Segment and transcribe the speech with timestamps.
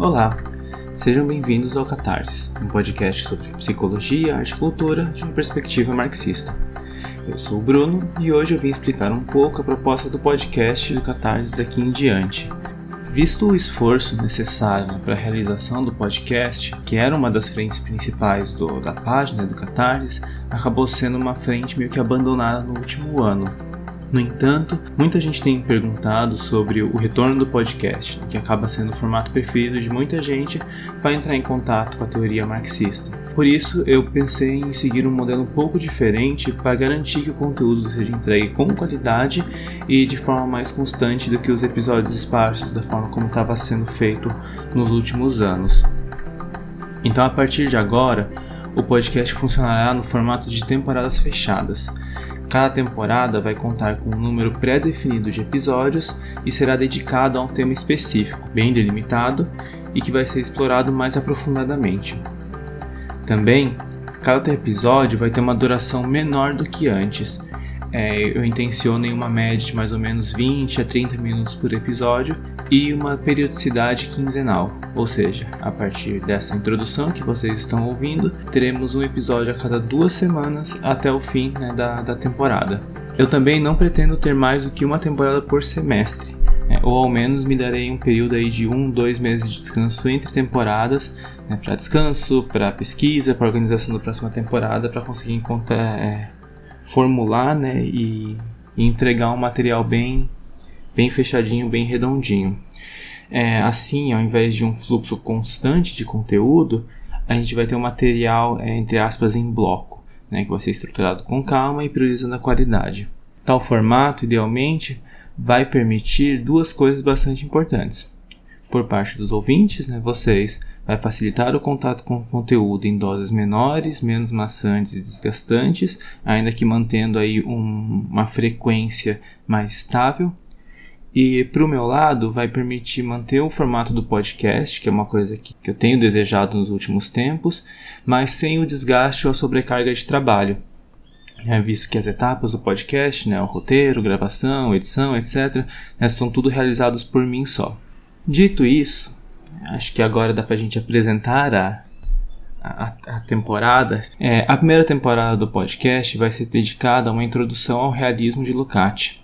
[0.00, 0.30] Olá,
[0.94, 6.56] sejam bem-vindos ao Catarsis, um podcast sobre psicologia, arte e cultura de uma perspectiva marxista.
[7.28, 10.94] Eu sou o Bruno e hoje eu vim explicar um pouco a proposta do podcast
[10.94, 12.48] do Catarsis daqui em diante.
[13.10, 18.54] Visto o esforço necessário para a realização do podcast, que era uma das frentes principais
[18.54, 23.44] do, da página do Catarsis, acabou sendo uma frente meio que abandonada no último ano,
[24.12, 28.96] no entanto, muita gente tem perguntado sobre o retorno do podcast, que acaba sendo o
[28.96, 30.58] formato preferido de muita gente
[31.00, 33.16] para entrar em contato com a teoria marxista.
[33.36, 37.34] Por isso, eu pensei em seguir um modelo um pouco diferente para garantir que o
[37.34, 39.44] conteúdo seja entregue com qualidade
[39.88, 43.86] e de forma mais constante do que os episódios esparsos da forma como estava sendo
[43.86, 44.28] feito
[44.74, 45.84] nos últimos anos.
[47.04, 48.28] Então, a partir de agora,
[48.74, 51.92] o podcast funcionará no formato de temporadas fechadas.
[52.50, 57.46] Cada temporada vai contar com um número pré-definido de episódios e será dedicado a um
[57.46, 59.48] tema específico, bem delimitado
[59.94, 62.20] e que vai ser explorado mais aprofundadamente.
[63.24, 63.76] Também,
[64.20, 67.40] cada episódio vai ter uma duração menor do que antes.
[67.92, 71.72] É, eu intenciono em uma média de mais ou menos 20 a 30 minutos por
[71.72, 72.36] episódio
[72.70, 78.94] e uma periodicidade quinzenal, ou seja, a partir dessa introdução que vocês estão ouvindo, teremos
[78.94, 82.80] um episódio a cada duas semanas até o fim né, da, da temporada.
[83.18, 86.34] Eu também não pretendo ter mais do que uma temporada por semestre,
[86.68, 90.08] né, ou ao menos me darei um período aí de um, dois meses de descanso
[90.08, 95.98] entre temporadas, né, para descanso, para pesquisa, para organização da próxima temporada, para conseguir encontrar,
[95.98, 96.30] é,
[96.90, 98.36] formular né, e,
[98.76, 100.28] entregar um material bem
[100.94, 102.58] bem fechadinho, bem redondinho.
[103.30, 106.84] É, assim, ao invés de um fluxo constante de conteúdo,
[107.28, 110.72] a gente vai ter um material, é, entre aspas, em bloco, né, que vai ser
[110.72, 113.08] estruturado com calma e priorizando a qualidade.
[113.44, 115.00] Tal formato, idealmente,
[115.38, 118.12] vai permitir duas coisas bastante importantes.
[118.70, 123.30] Por parte dos ouvintes, né, vocês, vai facilitar o contato com o conteúdo em doses
[123.30, 130.32] menores, menos maçantes e desgastantes, ainda que mantendo aí um, uma frequência mais estável
[131.14, 135.04] e para o meu lado, vai permitir manter o formato do podcast, que é uma
[135.04, 137.66] coisa que, que eu tenho desejado nos últimos tempos,
[138.06, 140.58] mas sem o desgaste ou a sobrecarga de trabalho.
[141.44, 145.66] É, visto que as etapas do podcast, né, o roteiro, gravação, edição, etc.,
[145.98, 147.76] né, são tudo realizados por mim só.
[148.26, 149.18] Dito isso,
[149.70, 151.84] acho que agora dá para a gente apresentar a,
[152.62, 154.02] a, a temporada.
[154.18, 158.52] É, a primeira temporada do podcast vai ser dedicada a uma introdução ao realismo de
[158.52, 159.20] Lukács.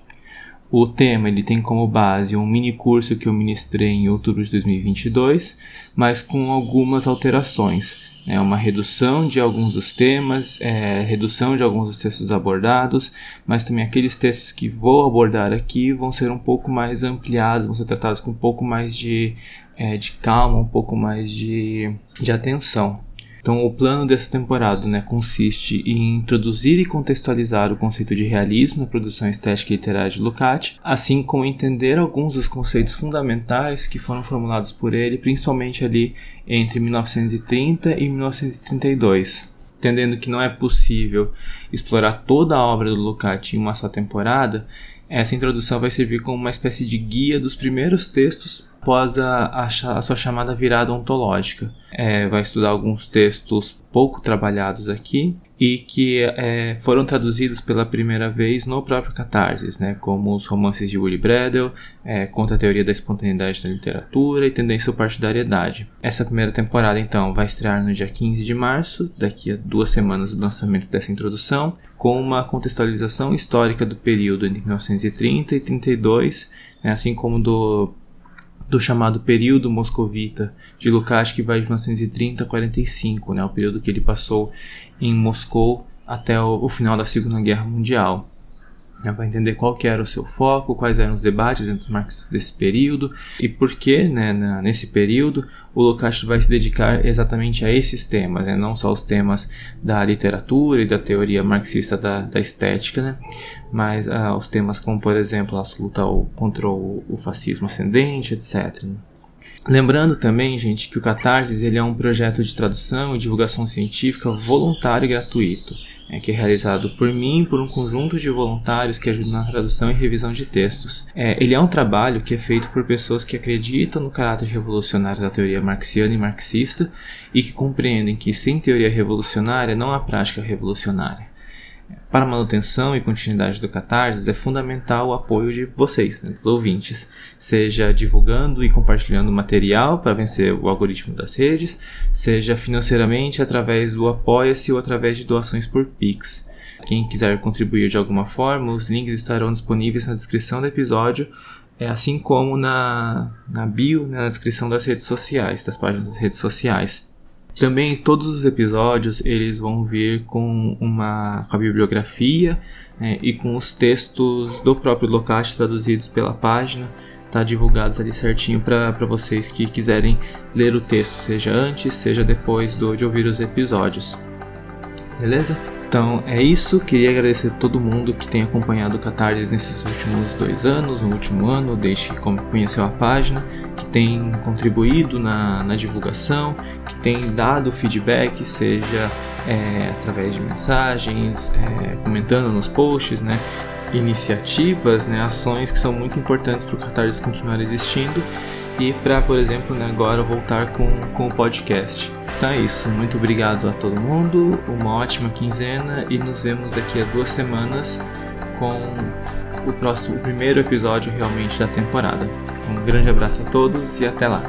[0.70, 4.50] O tema ele tem como base um mini curso que eu ministrei em outubro de
[4.50, 5.56] 2022,
[5.94, 8.04] mas com algumas alterações.
[8.26, 13.12] É uma redução de alguns dos temas, é, redução de alguns dos textos abordados,
[13.46, 17.76] mas também aqueles textos que vou abordar aqui vão ser um pouco mais ampliados, vão
[17.76, 19.36] ser tratados com um pouco mais de,
[19.76, 23.05] é, de calma, um pouco mais de, de atenção.
[23.46, 28.80] Então, o plano dessa temporada né, consiste em introduzir e contextualizar o conceito de realismo
[28.80, 34.00] na produção estética e literária de Lukács, assim como entender alguns dos conceitos fundamentais que
[34.00, 41.30] foram formulados por ele, principalmente ali entre 1930 e 1932 entendendo que não é possível
[41.72, 44.66] explorar toda a obra do Lukács em uma só temporada,
[45.08, 49.64] essa introdução vai servir como uma espécie de guia dos primeiros textos após a, a,
[49.64, 51.72] a sua chamada virada ontológica.
[51.90, 58.30] É, vai estudar alguns textos pouco trabalhados aqui e que é, foram traduzidos pela primeira
[58.30, 61.72] vez no próprio Catarsis, né, como os romances de Willy Bredel,
[62.04, 65.88] é, Contra a Teoria da Espontaneidade da Literatura e Tendência à Partidariedade.
[66.00, 70.32] Essa primeira temporada, então, vai estrear no dia 15 de março, daqui a duas semanas
[70.34, 76.52] do lançamento dessa introdução, com uma contextualização histórica do período entre 1930 e 32,
[76.84, 77.94] né, assim como do
[78.68, 83.80] do chamado período moscovita de Lukács, que vai de 1930 a 45, né, o período
[83.80, 84.52] que ele passou
[85.00, 88.28] em Moscou até o, o final da Segunda Guerra Mundial
[89.02, 91.88] né, para entender qual que era o seu foco, quais eram os debates entre os
[91.88, 97.04] marxistas desse período e por que, né, na, nesse período, o Lukács vai se dedicar
[97.04, 99.50] exatamente a esses temas, né, não só os temas
[99.82, 103.18] da literatura e da teoria marxista da, da estética, né,
[103.70, 106.02] mas ah, os temas como, por exemplo, a luta
[106.34, 108.82] contra o, o fascismo ascendente, etc.
[108.82, 108.94] Né.
[109.68, 114.30] Lembrando também, gente, que o Catarsis ele é um projeto de tradução e divulgação científica
[114.30, 115.74] voluntário e gratuito
[116.08, 119.90] é, que é realizado por mim por um conjunto de voluntários que ajudam na tradução
[119.90, 121.06] e revisão de textos.
[121.14, 125.22] É, ele é um trabalho que é feito por pessoas que acreditam no caráter revolucionário
[125.22, 126.90] da teoria marxiana e marxista
[127.34, 131.35] e que compreendem que sem teoria revolucionária não há prática revolucionária.
[132.10, 136.46] Para a manutenção e continuidade do Catarse, é fundamental o apoio de vocês, né, dos
[136.46, 141.80] ouvintes, seja divulgando e compartilhando material para vencer o algoritmo das redes,
[142.12, 146.48] seja financeiramente através do Apoia-se ou através de doações por Pix.
[146.86, 151.28] Quem quiser contribuir de alguma forma, os links estarão disponíveis na descrição do episódio,
[151.78, 156.16] é assim como na, na bio, né, na descrição das redes sociais, das páginas das
[156.16, 157.10] redes sociais.
[157.58, 162.60] Também todos os episódios eles vão vir com uma com a bibliografia
[163.00, 166.88] né, e com os textos do próprio Locate traduzidos pela página,
[167.30, 170.18] tá divulgados ali certinho para vocês que quiserem
[170.54, 174.18] ler o texto, seja antes, seja depois do, de ouvir os episódios.
[175.18, 175.75] Beleza?
[175.88, 180.32] Então é isso, queria agradecer a todo mundo que tem acompanhado o Catarse nesses últimos
[180.32, 183.44] dois anos, no último ano, desde que conheceu a página,
[183.76, 186.54] que tem contribuído na, na divulgação,
[186.86, 189.10] que tem dado feedback, seja
[189.46, 193.38] é, através de mensagens, é, comentando nos posts, né,
[193.92, 198.20] iniciativas, né, ações que são muito importantes para o Catarse continuar existindo
[198.80, 202.15] e para, por exemplo, né, agora voltar com, com o podcast.
[202.36, 207.00] Então é isso, muito obrigado a todo mundo, uma ótima quinzena e nos vemos daqui
[207.00, 207.98] a duas semanas
[208.58, 208.72] com
[209.68, 212.26] o próximo, o primeiro episódio realmente da temporada.
[212.70, 214.42] Um grande abraço a todos e até lá.